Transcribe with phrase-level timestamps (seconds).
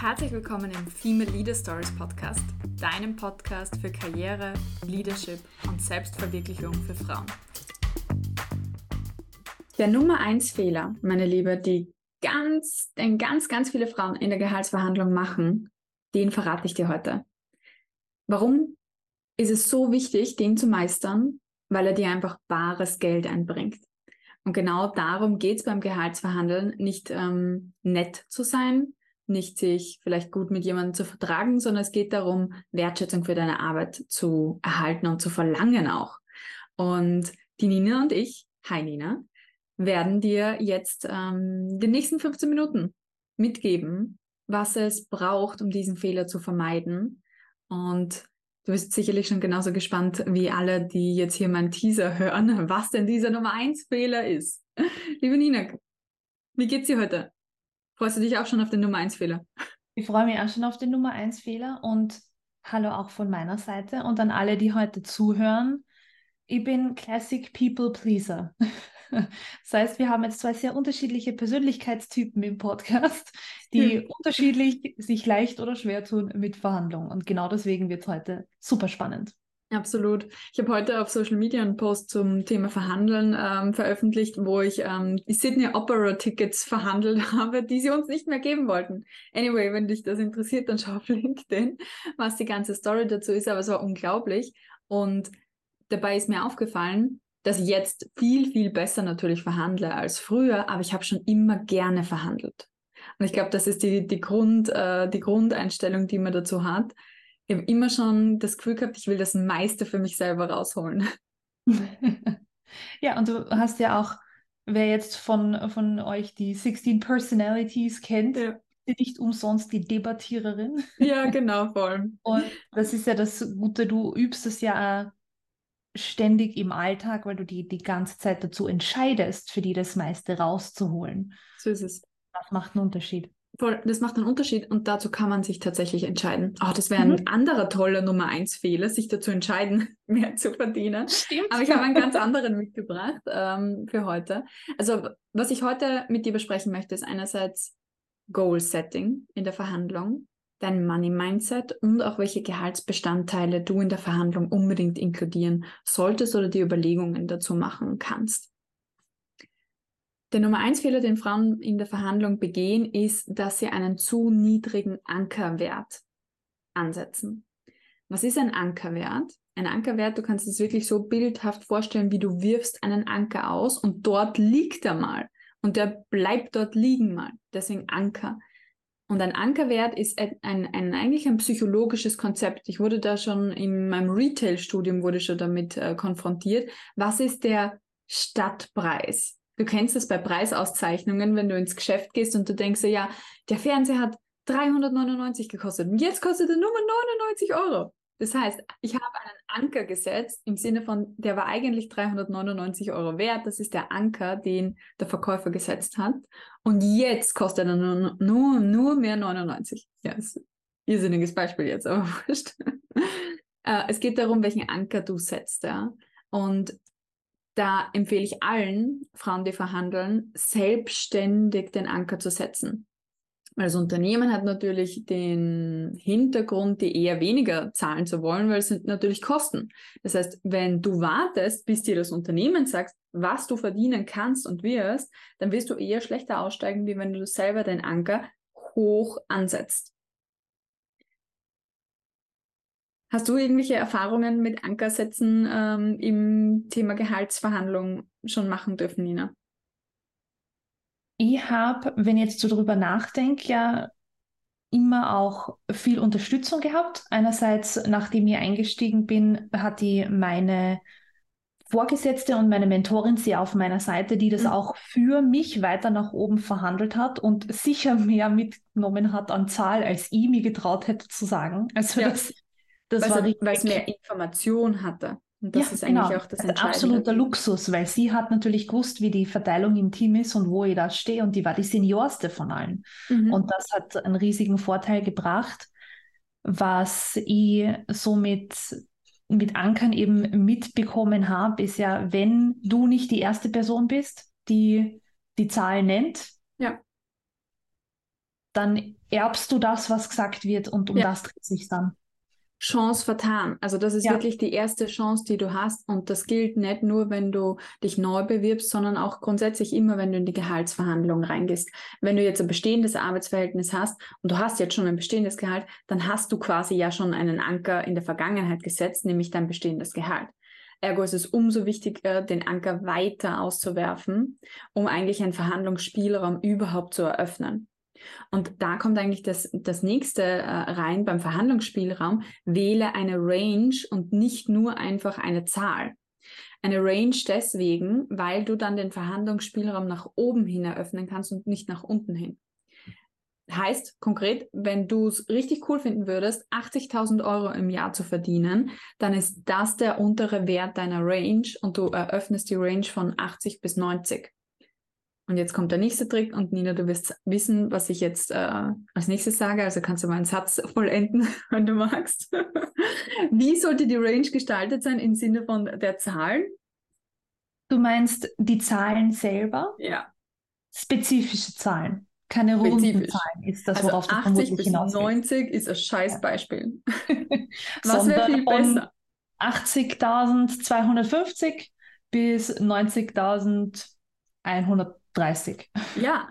[0.00, 2.44] Herzlich willkommen im Female Leader Stories Podcast,
[2.80, 4.54] deinem Podcast für Karriere,
[4.86, 7.26] Leadership und Selbstverwirklichung für Frauen.
[9.76, 11.92] Der Nummer 1 Fehler, meine Liebe, die
[12.22, 15.68] ganz, den ganz, ganz viele Frauen in der Gehaltsverhandlung machen,
[16.14, 17.24] den verrate ich dir heute.
[18.28, 18.76] Warum
[19.36, 21.40] ist es so wichtig, den zu meistern?
[21.70, 23.80] Weil er dir einfach bares Geld einbringt.
[24.44, 28.94] Und genau darum geht es beim Gehaltsverhandeln, nicht ähm, nett zu sein,
[29.28, 33.60] nicht sich vielleicht gut mit jemandem zu vertragen, sondern es geht darum, Wertschätzung für deine
[33.60, 36.18] Arbeit zu erhalten und zu verlangen auch.
[36.76, 39.22] Und die Nina und ich, hi Nina,
[39.76, 42.94] werden dir jetzt ähm, die nächsten 15 Minuten
[43.36, 47.22] mitgeben, was es braucht, um diesen Fehler zu vermeiden.
[47.68, 48.24] Und
[48.64, 52.90] du bist sicherlich schon genauso gespannt wie alle, die jetzt hier meinen Teaser hören, was
[52.90, 54.62] denn dieser Nummer 1 Fehler ist.
[55.20, 55.68] Liebe Nina,
[56.54, 57.32] wie geht's dir heute?
[57.98, 59.44] Freust du dich auch schon auf den Nummer 1 Fehler?
[59.96, 62.20] Ich freue mich auch schon auf den Nummer 1 Fehler und
[62.62, 65.84] hallo auch von meiner Seite und an alle, die heute zuhören.
[66.46, 68.54] Ich bin Classic People Pleaser.
[69.10, 73.32] Das heißt, wir haben jetzt zwei sehr unterschiedliche Persönlichkeitstypen im Podcast,
[73.72, 74.06] die hm.
[74.06, 77.10] unterschiedlich sich leicht oder schwer tun mit Verhandlungen.
[77.10, 79.32] Und genau deswegen wird es heute super spannend.
[79.70, 80.26] Absolut.
[80.52, 84.78] Ich habe heute auf Social Media einen Post zum Thema Verhandeln ähm, veröffentlicht, wo ich
[84.78, 89.04] ähm, die Sydney Opera Tickets verhandelt habe, die sie uns nicht mehr geben wollten.
[89.34, 91.76] Anyway, wenn dich das interessiert, dann schau auf LinkedIn,
[92.16, 93.46] was die ganze Story dazu ist.
[93.46, 94.54] Aber es war unglaublich.
[94.86, 95.30] Und
[95.90, 100.80] dabei ist mir aufgefallen, dass ich jetzt viel, viel besser natürlich verhandle als früher, aber
[100.80, 102.68] ich habe schon immer gerne verhandelt.
[103.18, 106.94] Und ich glaube, das ist die, die, Grund, äh, die Grundeinstellung, die man dazu hat
[107.48, 111.08] ich habe immer schon das Gefühl gehabt, ich will das meiste für mich selber rausholen.
[113.00, 114.16] ja, und du hast ja auch,
[114.66, 118.60] wer jetzt von, von euch die 16 Personalities kennt, ja.
[118.86, 120.84] nicht umsonst die Debattiererin.
[120.98, 122.12] Ja, genau, voll.
[122.22, 125.12] Und das ist ja das Gute, du übst es ja
[125.96, 130.36] ständig im Alltag, weil du die die ganze Zeit dazu entscheidest, für die das meiste
[130.36, 131.32] rauszuholen.
[131.56, 132.02] So ist es.
[132.34, 133.32] Das macht einen Unterschied.
[133.58, 136.54] Voll, das macht einen Unterschied und dazu kann man sich tatsächlich entscheiden.
[136.62, 137.22] Oh, das wäre ein mhm.
[137.24, 141.08] anderer toller Nummer eins Fehler, sich dazu entscheiden, mehr zu verdienen.
[141.08, 141.50] Stimmt.
[141.50, 144.44] Aber ich habe einen ganz anderen mitgebracht ähm, für heute.
[144.76, 147.76] Also, was ich heute mit dir besprechen möchte, ist einerseits
[148.30, 150.28] Goal Setting in der Verhandlung,
[150.60, 156.48] dein Money Mindset und auch welche Gehaltsbestandteile du in der Verhandlung unbedingt inkludieren solltest oder
[156.48, 158.52] die Überlegungen dazu machen kannst.
[160.32, 164.30] Der Nummer eins Fehler, den Frauen in der Verhandlung begehen, ist, dass sie einen zu
[164.30, 166.02] niedrigen Ankerwert
[166.74, 167.46] ansetzen.
[168.08, 169.32] Was ist ein Ankerwert?
[169.54, 173.78] Ein Ankerwert, du kannst es wirklich so bildhaft vorstellen, wie du wirfst einen Anker aus
[173.78, 175.28] und dort liegt er mal
[175.62, 177.32] und der bleibt dort liegen mal.
[177.52, 178.38] Deswegen Anker.
[179.08, 182.68] Und ein Ankerwert ist ein, ein, ein, eigentlich ein psychologisches Konzept.
[182.68, 186.70] Ich wurde da schon in meinem Retail-Studium wurde schon damit äh, konfrontiert.
[186.94, 189.37] Was ist der Stadtpreis?
[189.58, 193.10] Du kennst es bei Preisauszeichnungen, wenn du ins Geschäft gehst und du denkst, ja,
[193.48, 197.92] der Fernseher hat 399 gekostet und jetzt kostet er nur 99 Euro.
[198.20, 203.18] Das heißt, ich habe einen Anker gesetzt im Sinne von, der war eigentlich 399 Euro
[203.18, 203.46] wert.
[203.46, 206.14] Das ist der Anker, den der Verkäufer gesetzt hat.
[206.64, 209.86] Und jetzt kostet er nur, nur, nur mehr 99.
[210.02, 210.46] Ja, ist ein
[210.86, 212.54] irrsinniges Beispiel jetzt, aber wurscht.
[213.64, 215.62] Äh, es geht darum, welchen Anker du setzt.
[215.62, 215.92] Ja?
[216.30, 216.76] Und
[217.58, 222.86] da empfehle ich allen Frauen, die verhandeln, selbstständig den Anker zu setzen.
[223.56, 228.68] Weil das Unternehmen hat natürlich den Hintergrund, die eher weniger zahlen zu wollen, weil es
[228.68, 229.70] sind natürlich Kosten.
[230.04, 234.62] Das heißt, wenn du wartest, bis dir das Unternehmen sagt, was du verdienen kannst und
[234.62, 238.28] wirst, dann wirst du eher schlechter aussteigen, wie wenn du selber den Anker
[238.76, 239.92] hoch ansetzt.
[243.10, 249.32] Hast du irgendwelche Erfahrungen mit Ankersätzen ähm, im Thema Gehaltsverhandlung schon machen dürfen, Nina?
[251.16, 253.88] Ich habe, wenn ich jetzt so drüber nachdenke, ja
[254.70, 257.04] immer auch viel Unterstützung gehabt.
[257.10, 260.80] Einerseits, nachdem ich eingestiegen bin, hat die meine
[261.70, 264.48] Vorgesetzte und meine Mentorin sehr auf meiner Seite, die das mhm.
[264.48, 269.82] auch für mich weiter nach oben verhandelt hat und sicher mehr mitgenommen hat an Zahl,
[269.82, 271.68] als ich mir getraut hätte zu sagen.
[271.74, 272.08] Also ja.
[272.08, 272.32] das
[272.88, 273.46] das weil war richtig.
[273.46, 275.18] Weil es mehr Information hatte.
[275.40, 276.20] Und das ja, ist eigentlich genau.
[276.20, 276.62] auch das Entscheidende.
[276.62, 280.64] Absoluter Luxus, weil sie hat natürlich gewusst, wie die Verteilung im Team ist und wo
[280.64, 282.82] ich da stehe und die war die Seniorste von allen.
[283.08, 283.32] Mhm.
[283.32, 285.68] Und das hat einen riesigen Vorteil gebracht,
[286.42, 288.56] was ich somit
[289.28, 295.02] mit Ankern eben mitbekommen habe, ist ja, wenn du nicht die erste Person bist, die
[295.38, 296.80] die Zahl nennt, ja
[298.58, 301.04] dann erbst du das, was gesagt wird und um Ja.
[301.04, 301.96] das dreht sich dann.
[302.60, 303.56] Chance vertan.
[303.60, 304.12] Also das ist Ja.
[304.12, 305.88] wirklich die erste Chance, die du hast.
[305.88, 310.10] Und das gilt nicht nur, wenn du dich neu bewirbst, sondern auch grundsätzlich immer, wenn
[310.10, 311.70] du in die Gehaltsverhandlung reingehst.
[312.00, 315.66] Wenn du jetzt ein bestehendes Arbeitsverhältnis hast und du hast jetzt schon ein bestehendes Gehalt,
[315.86, 319.92] dann hast du quasi ja schon einen Anker in der Vergangenheit gesetzt, nämlich dein bestehendes
[319.92, 320.28] Gehalt.
[320.80, 324.38] Ergo ist es umso wichtiger, den Anker weiter auszuwerfen,
[324.74, 327.67] um eigentlich einen Verhandlungsspielraum überhaupt zu eröffnen.
[328.30, 332.22] Und da kommt eigentlich das, das nächste äh, rein beim Verhandlungsspielraum.
[332.44, 335.94] Wähle eine Range und nicht nur einfach eine Zahl.
[336.62, 341.68] Eine Range deswegen, weil du dann den Verhandlungsspielraum nach oben hin eröffnen kannst und nicht
[341.68, 342.38] nach unten hin.
[343.50, 348.72] Heißt konkret, wenn du es richtig cool finden würdest, 80.000 Euro im Jahr zu verdienen,
[348.98, 353.62] dann ist das der untere Wert deiner Range und du eröffnest die Range von 80
[353.62, 354.30] bis 90.
[355.28, 358.62] Und jetzt kommt der nächste Trick und Nina, du wirst wissen, was ich jetzt äh,
[358.94, 362.32] als nächstes sage, also kannst du meinen Satz vollenden, wenn du magst.
[363.30, 366.46] Wie sollte die Range gestaltet sein im Sinne von der Zahlen?
[367.68, 369.74] Du meinst die Zahlen selber?
[369.78, 370.06] Ja.
[370.74, 372.06] Spezifische Zahlen.
[372.30, 373.06] Keine runden.
[373.06, 375.30] Zahlen ist das, Also worauf du 80 vermutlich bis hinaus willst.
[375.30, 376.80] 90 ist ein Scheißbeispiel.
[377.84, 378.92] Was Sondern wäre viel besser?
[379.40, 381.68] 80.250
[382.10, 382.58] bis
[385.18, 385.64] 90.130.
[386.00, 386.28] Ja,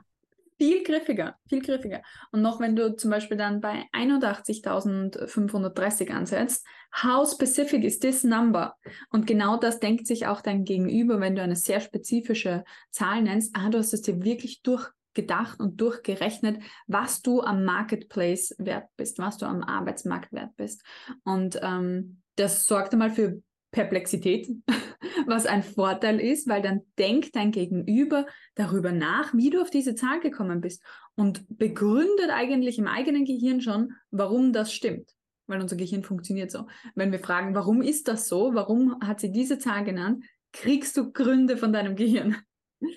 [0.58, 2.02] viel griffiger, viel griffiger.
[2.32, 6.66] Und noch wenn du zum Beispiel dann bei 81.530 ansetzt,
[7.04, 8.74] how specific is this number?
[9.10, 13.56] Und genau das denkt sich auch dein Gegenüber, wenn du eine sehr spezifische Zahl nennst.
[13.56, 19.20] Ah, du hast es dir wirklich durchgedacht und durchgerechnet, was du am Marketplace wert bist,
[19.20, 20.82] was du am Arbeitsmarkt wert bist.
[21.24, 23.44] Und ähm, das sorgt einmal für
[23.78, 24.50] Perplexität,
[25.28, 28.26] was ein Vorteil ist, weil dann denkt dein Gegenüber
[28.56, 30.84] darüber nach, wie du auf diese Zahl gekommen bist
[31.16, 35.12] und begründet eigentlich im eigenen Gehirn schon, warum das stimmt.
[35.46, 36.66] Weil unser Gehirn funktioniert so.
[36.96, 41.12] Wenn wir fragen, warum ist das so, warum hat sie diese Zahl genannt, kriegst du
[41.12, 42.36] Gründe von deinem Gehirn.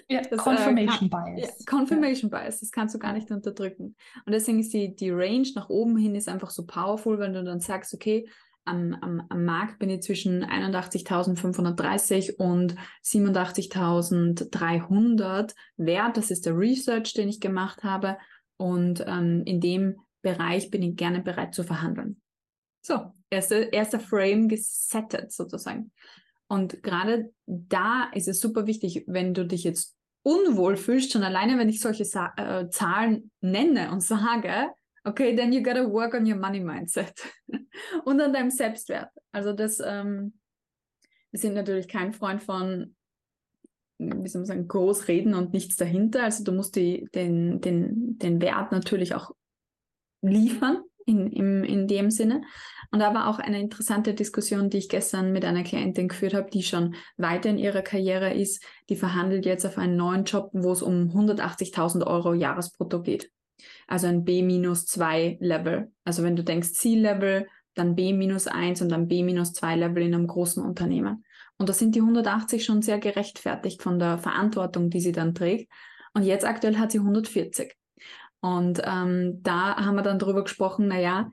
[0.09, 1.65] Ja, Das, äh, Confirmation kann- Ja, Bias.
[1.67, 3.97] Confirmation Bias, das kannst du gar nicht unterdrücken.
[4.25, 7.45] Und deswegen ist die, die Range nach oben hin ist einfach so powerful, wenn du
[7.45, 8.27] dann sagst, okay,
[8.71, 12.75] am, am, am Markt bin ich zwischen 81.530 und
[13.05, 16.17] 87.300 wert.
[16.17, 18.17] Das ist der Research, den ich gemacht habe.
[18.57, 22.23] Und ähm, in dem Bereich bin ich gerne bereit zu verhandeln.
[22.83, 25.93] So, erster, erster Frame gesettet sozusagen.
[26.49, 31.59] Und gerade da ist es super wichtig, wenn du dich jetzt unwohl fühlst, schon alleine,
[31.59, 34.71] wenn ich solche Sa äh, Zahlen nenne und sage,
[35.05, 37.15] okay, then you gotta work on your money mindset
[38.05, 39.11] und an deinem Selbstwert.
[39.33, 40.35] Also das, ähm,
[41.31, 42.95] wir sind natürlich kein Freund von,
[43.99, 46.25] wie soll man sagen, groß reden und nichts dahinter.
[46.25, 49.31] Also du musst die, den, den, den Wert natürlich auch
[50.23, 52.43] liefern in, im, in dem Sinne.
[52.91, 56.51] Und da war auch eine interessante Diskussion, die ich gestern mit einer Klientin geführt habe,
[56.51, 58.65] die schon weiter in ihrer Karriere ist.
[58.89, 63.31] Die verhandelt jetzt auf einen neuen Job, wo es um 180.000 Euro Jahresbrutto geht.
[63.87, 65.93] Also ein B-2 Level.
[66.05, 71.25] Also wenn du denkst C-Level, dann B-1 und dann B-2 Level in einem großen Unternehmen.
[71.59, 75.71] Und da sind die 180 schon sehr gerechtfertigt von der Verantwortung, die sie dann trägt.
[76.15, 77.75] Und jetzt aktuell hat sie 140.
[78.41, 81.33] Und ähm, da haben wir dann darüber gesprochen, naja,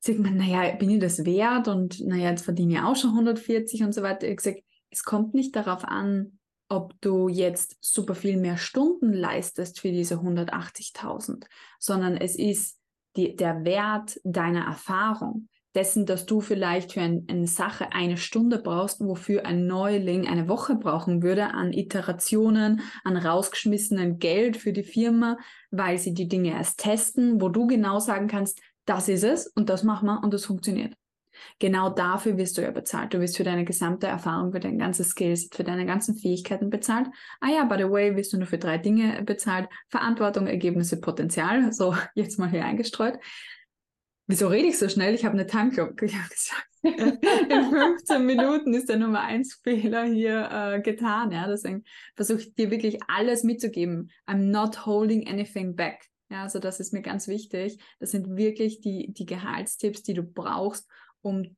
[0.00, 1.68] sagt man, naja, bin ich das wert?
[1.68, 4.28] Und naja, jetzt verdiene ich auch schon 140 und so weiter.
[4.28, 4.60] Ich gesagt,
[4.90, 10.16] es kommt nicht darauf an, ob du jetzt super viel mehr Stunden leistest für diese
[10.16, 11.44] 180.000,
[11.78, 12.78] sondern es ist
[13.16, 18.58] die, der Wert deiner Erfahrung, dessen, dass du vielleicht für ein, eine Sache eine Stunde
[18.58, 24.82] brauchst, wofür ein Neuling eine Woche brauchen würde an Iterationen, an rausgeschmissenen Geld für die
[24.82, 25.36] Firma,
[25.70, 29.68] weil sie die Dinge erst testen, wo du genau sagen kannst, das ist es und
[29.68, 30.94] das machen wir und das funktioniert.
[31.58, 33.14] Genau dafür wirst du ja bezahlt.
[33.14, 37.08] Du wirst für deine gesamte Erfahrung, für deine ganze Skills, für deine ganzen Fähigkeiten bezahlt.
[37.40, 39.68] Ah ja, by the way, wirst du nur für drei Dinge bezahlt.
[39.88, 41.72] Verantwortung, Ergebnisse, Potenzial.
[41.72, 43.18] So, jetzt mal hier eingestreut.
[44.28, 45.14] Wieso rede ich so schnell?
[45.14, 46.34] Ich habe eine habe gesagt,
[46.82, 51.30] in 15 Minuten ist der Nummer 1 Fehler hier äh, getan.
[51.30, 54.10] Ja, deswegen versuche ich dir wirklich alles mitzugeben.
[54.26, 56.08] I'm not holding anything back.
[56.28, 57.78] Ja, also das ist mir ganz wichtig.
[58.00, 60.88] Das sind wirklich die, die Gehaltstipps, die du brauchst,
[61.22, 61.56] um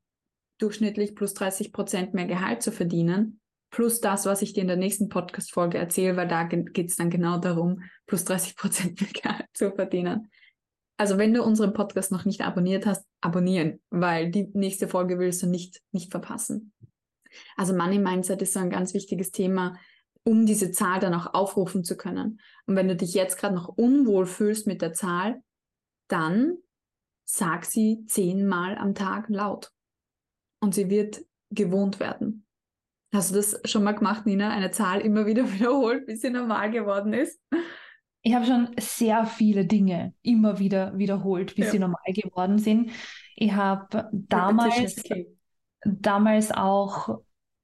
[0.58, 3.40] durchschnittlich plus 30 Prozent mehr Gehalt zu verdienen.
[3.70, 7.10] Plus das, was ich dir in der nächsten Podcast-Folge erzähle, weil da geht es dann
[7.10, 10.30] genau darum, plus 30 Prozent mehr Gehalt zu verdienen.
[10.96, 15.42] Also wenn du unseren Podcast noch nicht abonniert hast, abonnieren, weil die nächste Folge willst
[15.42, 16.72] du nicht, nicht verpassen.
[17.56, 19.78] Also Money Mindset ist so ein ganz wichtiges Thema,
[20.24, 22.40] um diese Zahl dann auch aufrufen zu können.
[22.66, 25.42] Und wenn du dich jetzt gerade noch unwohl fühlst mit der Zahl,
[26.08, 26.58] dann
[27.30, 29.70] sag sie zehnmal am Tag laut.
[30.60, 31.20] Und sie wird
[31.50, 32.46] gewohnt werden.
[33.12, 34.50] Hast du das schon mal gemacht, Nina?
[34.50, 37.40] Eine Zahl immer wieder wiederholt, bis sie normal geworden ist?
[38.22, 41.70] Ich habe schon sehr viele Dinge immer wieder wiederholt, bis ja.
[41.72, 42.90] sie normal geworden sind.
[43.36, 45.02] Ich habe damals,
[45.84, 47.20] damals auch,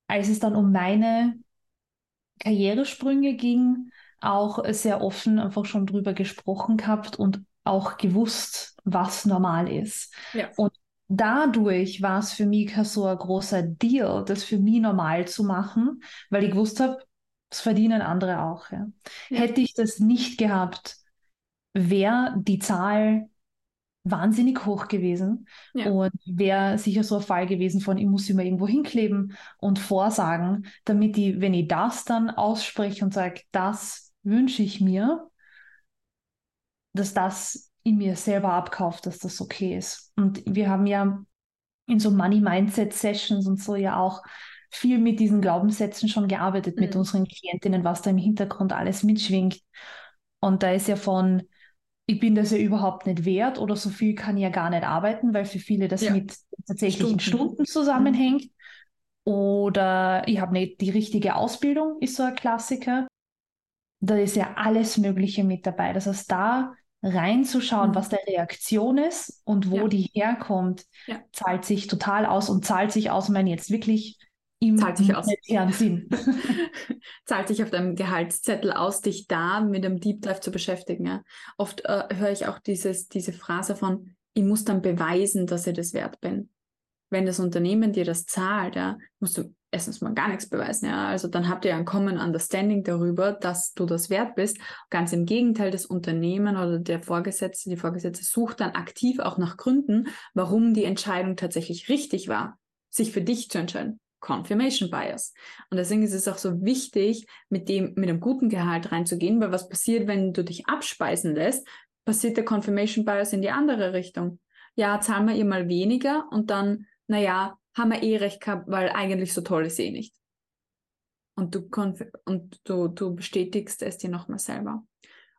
[0.06, 1.38] als es dann um meine
[2.38, 3.90] Karrieresprünge ging,
[4.20, 10.14] auch sehr offen einfach schon drüber gesprochen gehabt und auch gewusst, was normal ist.
[10.32, 10.50] Ja.
[10.56, 10.72] Und
[11.08, 16.02] dadurch war es für mich so ein großer Deal, das für mich normal zu machen,
[16.30, 16.98] weil ich gewusst habe,
[17.50, 18.70] das verdienen andere auch.
[18.70, 18.86] Ja.
[19.30, 19.38] Ja.
[19.38, 20.96] Hätte ich das nicht gehabt,
[21.72, 23.28] wäre die Zahl
[24.04, 25.90] wahnsinnig hoch gewesen ja.
[25.90, 30.66] und wäre sicher so ein Fall gewesen von, ich muss mal irgendwo hinkleben und vorsagen,
[30.84, 35.30] damit ich, wenn ich das dann ausspreche und sage, das wünsche ich mir,
[36.94, 40.12] dass das in mir selber abkauft, dass das okay ist.
[40.16, 41.22] Und wir haben ja
[41.86, 44.22] in so Money Mindset Sessions und so ja auch
[44.70, 46.82] viel mit diesen Glaubenssätzen schon gearbeitet, mhm.
[46.82, 49.60] mit unseren Klientinnen, was da im Hintergrund alles mitschwingt.
[50.40, 51.42] Und da ist ja von,
[52.06, 54.84] ich bin das ja überhaupt nicht wert oder so viel kann ich ja gar nicht
[54.84, 56.12] arbeiten, weil für viele das ja.
[56.12, 56.34] mit
[56.66, 58.44] tatsächlichen Stunden, Stunden zusammenhängt.
[58.44, 58.50] Mhm.
[59.26, 63.06] Oder ich habe nicht die richtige Ausbildung, ist so ein Klassiker.
[64.00, 65.94] Da ist ja alles Mögliche mit dabei.
[65.94, 66.74] Das heißt, da
[67.04, 67.94] reinzuschauen, mhm.
[67.94, 69.88] was der Reaktion ist und wo ja.
[69.88, 71.20] die herkommt, ja.
[71.32, 74.18] zahlt sich total aus und zahlt sich aus, wenn jetzt wirklich
[74.60, 75.26] im zahlt sich aus.
[75.72, 76.08] Sinn.
[77.26, 81.06] zahlt sich auf deinem Gehaltszettel aus, dich da mit einem Deep Dive zu beschäftigen.
[81.06, 81.22] Ja?
[81.58, 85.74] Oft äh, höre ich auch dieses, diese Phrase von, ich muss dann beweisen, dass ich
[85.74, 86.48] das wert bin.
[87.10, 88.76] Wenn das Unternehmen dir das zahlt,
[89.20, 90.86] musst du erstens mal gar nichts beweisen.
[90.86, 91.08] Ja?
[91.08, 94.58] Also dann habt ihr ein Common Understanding darüber, dass du das wert bist.
[94.88, 99.56] Ganz im Gegenteil, das Unternehmen oder der Vorgesetzte, die Vorgesetzte sucht dann aktiv auch nach
[99.56, 104.00] Gründen, warum die Entscheidung tatsächlich richtig war, sich für dich zu entscheiden.
[104.20, 105.34] Confirmation Bias.
[105.68, 109.52] Und deswegen ist es auch so wichtig, mit dem, mit einem guten Gehalt reinzugehen, weil
[109.52, 111.68] was passiert, wenn du dich abspeisen lässt,
[112.06, 114.38] passiert der Confirmation Bias in die andere Richtung.
[114.76, 118.90] Ja, zahlen wir ihr mal weniger und dann, naja, haben wir eh recht gehabt, weil
[118.90, 120.14] eigentlich so toll ist eh nicht.
[121.36, 121.68] Und du,
[122.24, 124.84] und du, du bestätigst es dir nochmal selber.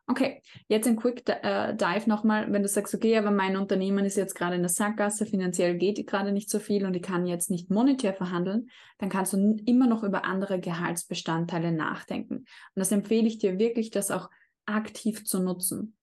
[0.08, 4.16] Okay, jetzt ein Quick äh, Dive nochmal, wenn du sagst, okay, aber mein Unternehmen ist
[4.16, 7.50] jetzt gerade in der Sackgasse, finanziell geht gerade nicht so viel und ich kann jetzt
[7.50, 12.36] nicht monetär verhandeln, dann kannst du immer noch über andere Gehaltsbestandteile nachdenken.
[12.36, 14.30] Und das empfehle ich dir wirklich, das auch
[14.64, 15.96] aktiv zu nutzen.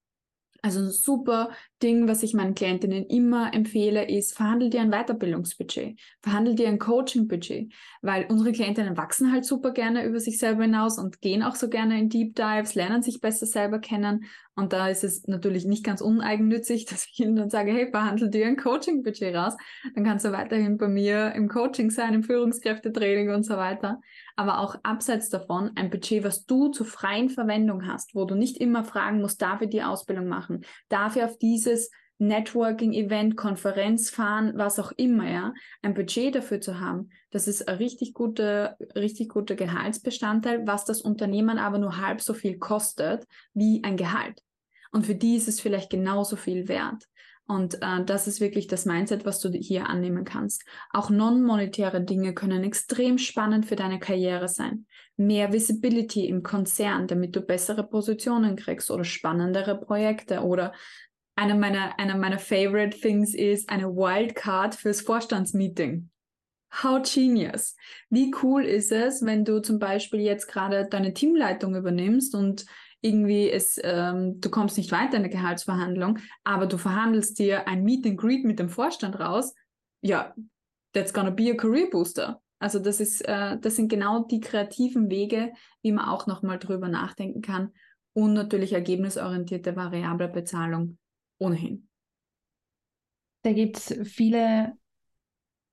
[0.65, 1.50] Also ein super
[1.82, 6.79] Ding, was ich meinen Klientinnen immer empfehle, ist, verhandel dir ein Weiterbildungsbudget, verhandel dir ein
[6.79, 11.55] Coachingbudget, weil unsere Klientinnen wachsen halt super gerne über sich selber hinaus und gehen auch
[11.55, 14.24] so gerne in Deep Dives, lernen sich besser selber kennen.
[14.55, 18.29] Und da ist es natürlich nicht ganz uneigennützig, dass ich ihnen dann sage, hey, verhandel
[18.29, 19.53] dir ein Coachingbudget raus.
[19.95, 24.00] Dann kannst du weiterhin bei mir im Coaching sein, im Führungskräftetraining und so weiter
[24.36, 28.57] aber auch abseits davon ein Budget, was du zur freien Verwendung hast, wo du nicht
[28.57, 34.53] immer fragen musst, darf ich die Ausbildung machen, darf ich auf dieses Networking-Event, Konferenz fahren,
[34.55, 39.29] was auch immer, ja, ein Budget dafür zu haben, das ist ein richtig guter, richtig
[39.29, 44.41] guter Gehaltsbestandteil, was das Unternehmen aber nur halb so viel kostet wie ein Gehalt.
[44.91, 47.03] Und für die ist es vielleicht genauso viel wert.
[47.46, 50.63] Und äh, das ist wirklich das Mindset, was du hier annehmen kannst.
[50.91, 54.86] Auch non-monetäre Dinge können extrem spannend für deine Karriere sein.
[55.17, 60.74] Mehr Visibility im Konzern, damit du bessere Positionen kriegst oder spannendere Projekte oder
[61.35, 66.09] einer meiner, einer meiner favorite things ist eine Wildcard fürs Vorstandsmeeting.
[66.81, 67.75] How genius.
[68.09, 72.65] Wie cool ist es, wenn du zum Beispiel jetzt gerade deine Teamleitung übernimmst und
[73.01, 77.83] irgendwie es, ähm, du kommst nicht weiter in der Gehaltsverhandlung, aber du verhandelst dir ein
[77.83, 79.53] Meet and Greet mit dem Vorstand raus,
[80.01, 80.33] ja,
[80.93, 82.41] that's gonna be a career booster.
[82.59, 86.87] Also das ist, äh, das sind genau die kreativen Wege, wie man auch nochmal drüber
[86.87, 87.71] nachdenken kann
[88.13, 90.97] und natürlich ergebnisorientierte variable Bezahlung
[91.43, 91.88] ohnehin.
[93.43, 94.73] Da gibt es viele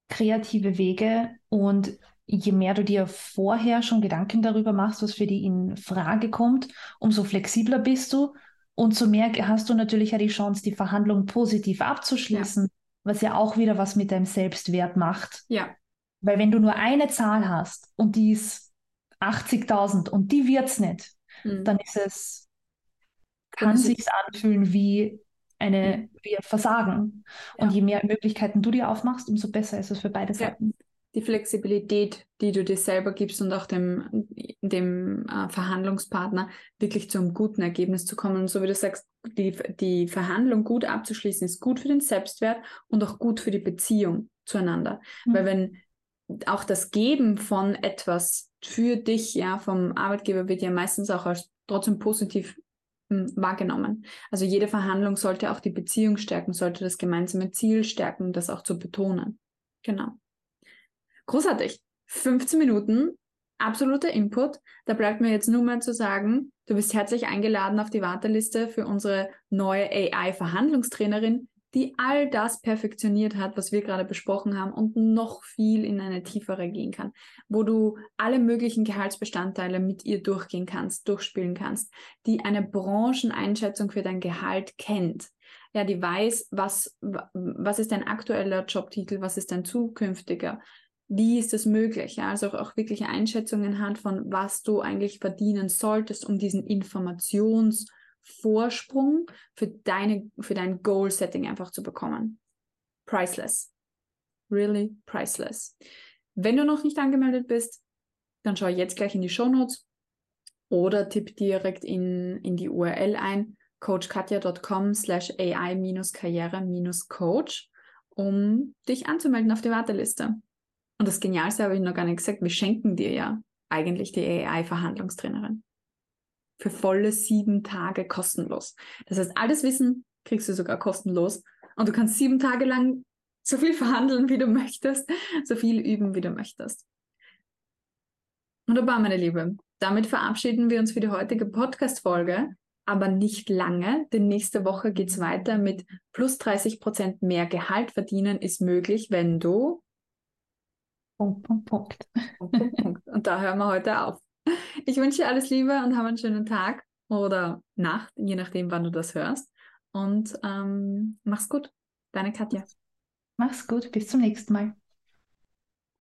[0.08, 5.42] kreative Wege und je mehr du dir vorher schon Gedanken darüber machst, was für dich
[5.42, 8.34] in Frage kommt, umso flexibler bist du
[8.74, 12.70] und so mehr hast du natürlich ja die Chance, die Verhandlung positiv abzuschließen, ja.
[13.04, 15.44] was ja auch wieder was mit deinem Selbstwert macht.
[15.48, 15.70] Ja.
[16.20, 18.72] Weil wenn du nur eine Zahl hast und die ist
[19.20, 21.12] 80.000 und die wird es nicht,
[21.44, 21.64] mhm.
[21.64, 22.48] dann ist es,
[23.50, 25.20] kann sich anfühlen wie
[25.60, 26.10] eine, mhm.
[26.22, 27.24] wie ein Versagen.
[27.58, 27.64] Ja.
[27.64, 30.74] Und je mehr Möglichkeiten du dir aufmachst, umso besser ist es für beide Seiten
[31.14, 34.28] die Flexibilität, die du dir selber gibst und auch dem,
[34.62, 36.48] dem äh, Verhandlungspartner
[36.78, 38.36] wirklich zu einem guten Ergebnis zu kommen.
[38.36, 42.58] Und so wie du sagst, die, die Verhandlung gut abzuschließen, ist gut für den Selbstwert
[42.88, 45.00] und auch gut für die Beziehung zueinander.
[45.26, 45.34] Mhm.
[45.34, 45.76] Weil wenn
[46.46, 51.50] auch das Geben von etwas für dich, ja, vom Arbeitgeber wird ja meistens auch als
[51.66, 52.56] trotzdem positiv
[53.10, 54.06] wahrgenommen.
[54.30, 58.62] Also jede Verhandlung sollte auch die Beziehung stärken, sollte das gemeinsame Ziel stärken, das auch
[58.62, 59.38] zu betonen.
[59.82, 60.12] Genau.
[61.26, 61.80] Großartig.
[62.06, 63.16] 15 Minuten,
[63.58, 64.58] absoluter Input.
[64.86, 68.68] Da bleibt mir jetzt nur mal zu sagen, du bist herzlich eingeladen auf die Warteliste
[68.68, 74.96] für unsere neue AI-Verhandlungstrainerin, die all das perfektioniert hat, was wir gerade besprochen haben und
[74.96, 77.12] noch viel in eine tiefere gehen kann,
[77.48, 81.92] wo du alle möglichen Gehaltsbestandteile mit ihr durchgehen kannst, durchspielen kannst,
[82.26, 85.28] die eine Brancheneinschätzung für dein Gehalt kennt.
[85.72, 90.60] Ja, die weiß, was, was ist dein aktueller Jobtitel, was ist dein zukünftiger,
[91.06, 92.16] wie ist es möglich?
[92.16, 96.64] Ja, also auch, auch wirklich Einschätzungen hat von, was du eigentlich verdienen solltest, um diesen
[96.64, 97.86] Informations-
[98.22, 102.40] Vorsprung für, deine, für dein Goal-Setting einfach zu bekommen.
[103.06, 103.72] Priceless.
[104.50, 105.76] Really priceless.
[106.34, 107.82] Wenn du noch nicht angemeldet bist,
[108.42, 109.86] dann schau jetzt gleich in die Show Notes
[110.68, 117.70] oder tipp direkt in, in die URL ein, coachkatja.com slash ai-karriere-coach,
[118.10, 120.34] um dich anzumelden auf die Warteliste.
[120.98, 124.24] Und das Genialste habe ich noch gar nicht gesagt, wir schenken dir ja eigentlich die
[124.24, 125.62] AI-Verhandlungstrainerin
[126.60, 128.76] für volle sieben Tage kostenlos.
[129.06, 131.42] Das heißt, alles Wissen kriegst du sogar kostenlos
[131.76, 133.04] und du kannst sieben Tage lang
[133.42, 135.10] so viel verhandeln, wie du möchtest,
[135.44, 136.86] so viel üben, wie du möchtest.
[138.66, 139.56] Wunderbar, meine Liebe.
[139.80, 145.10] Damit verabschieden wir uns für die heutige Podcast-Folge, aber nicht lange, denn nächste Woche geht
[145.10, 149.82] es weiter mit plus 30 Prozent mehr Gehalt verdienen ist möglich, wenn du
[151.16, 152.08] Punkt, Punkt, Punkt.
[152.38, 153.06] Punkt, Punkt, Punkt.
[153.08, 154.20] Und da hören wir heute auf.
[154.86, 158.84] Ich wünsche dir alles Liebe und habe einen schönen Tag oder Nacht, je nachdem, wann
[158.84, 159.52] du das hörst.
[159.92, 161.72] Und ähm, mach's gut.
[162.12, 162.64] Deine Katja.
[163.36, 163.90] Mach's gut.
[163.92, 164.79] Bis zum nächsten Mal.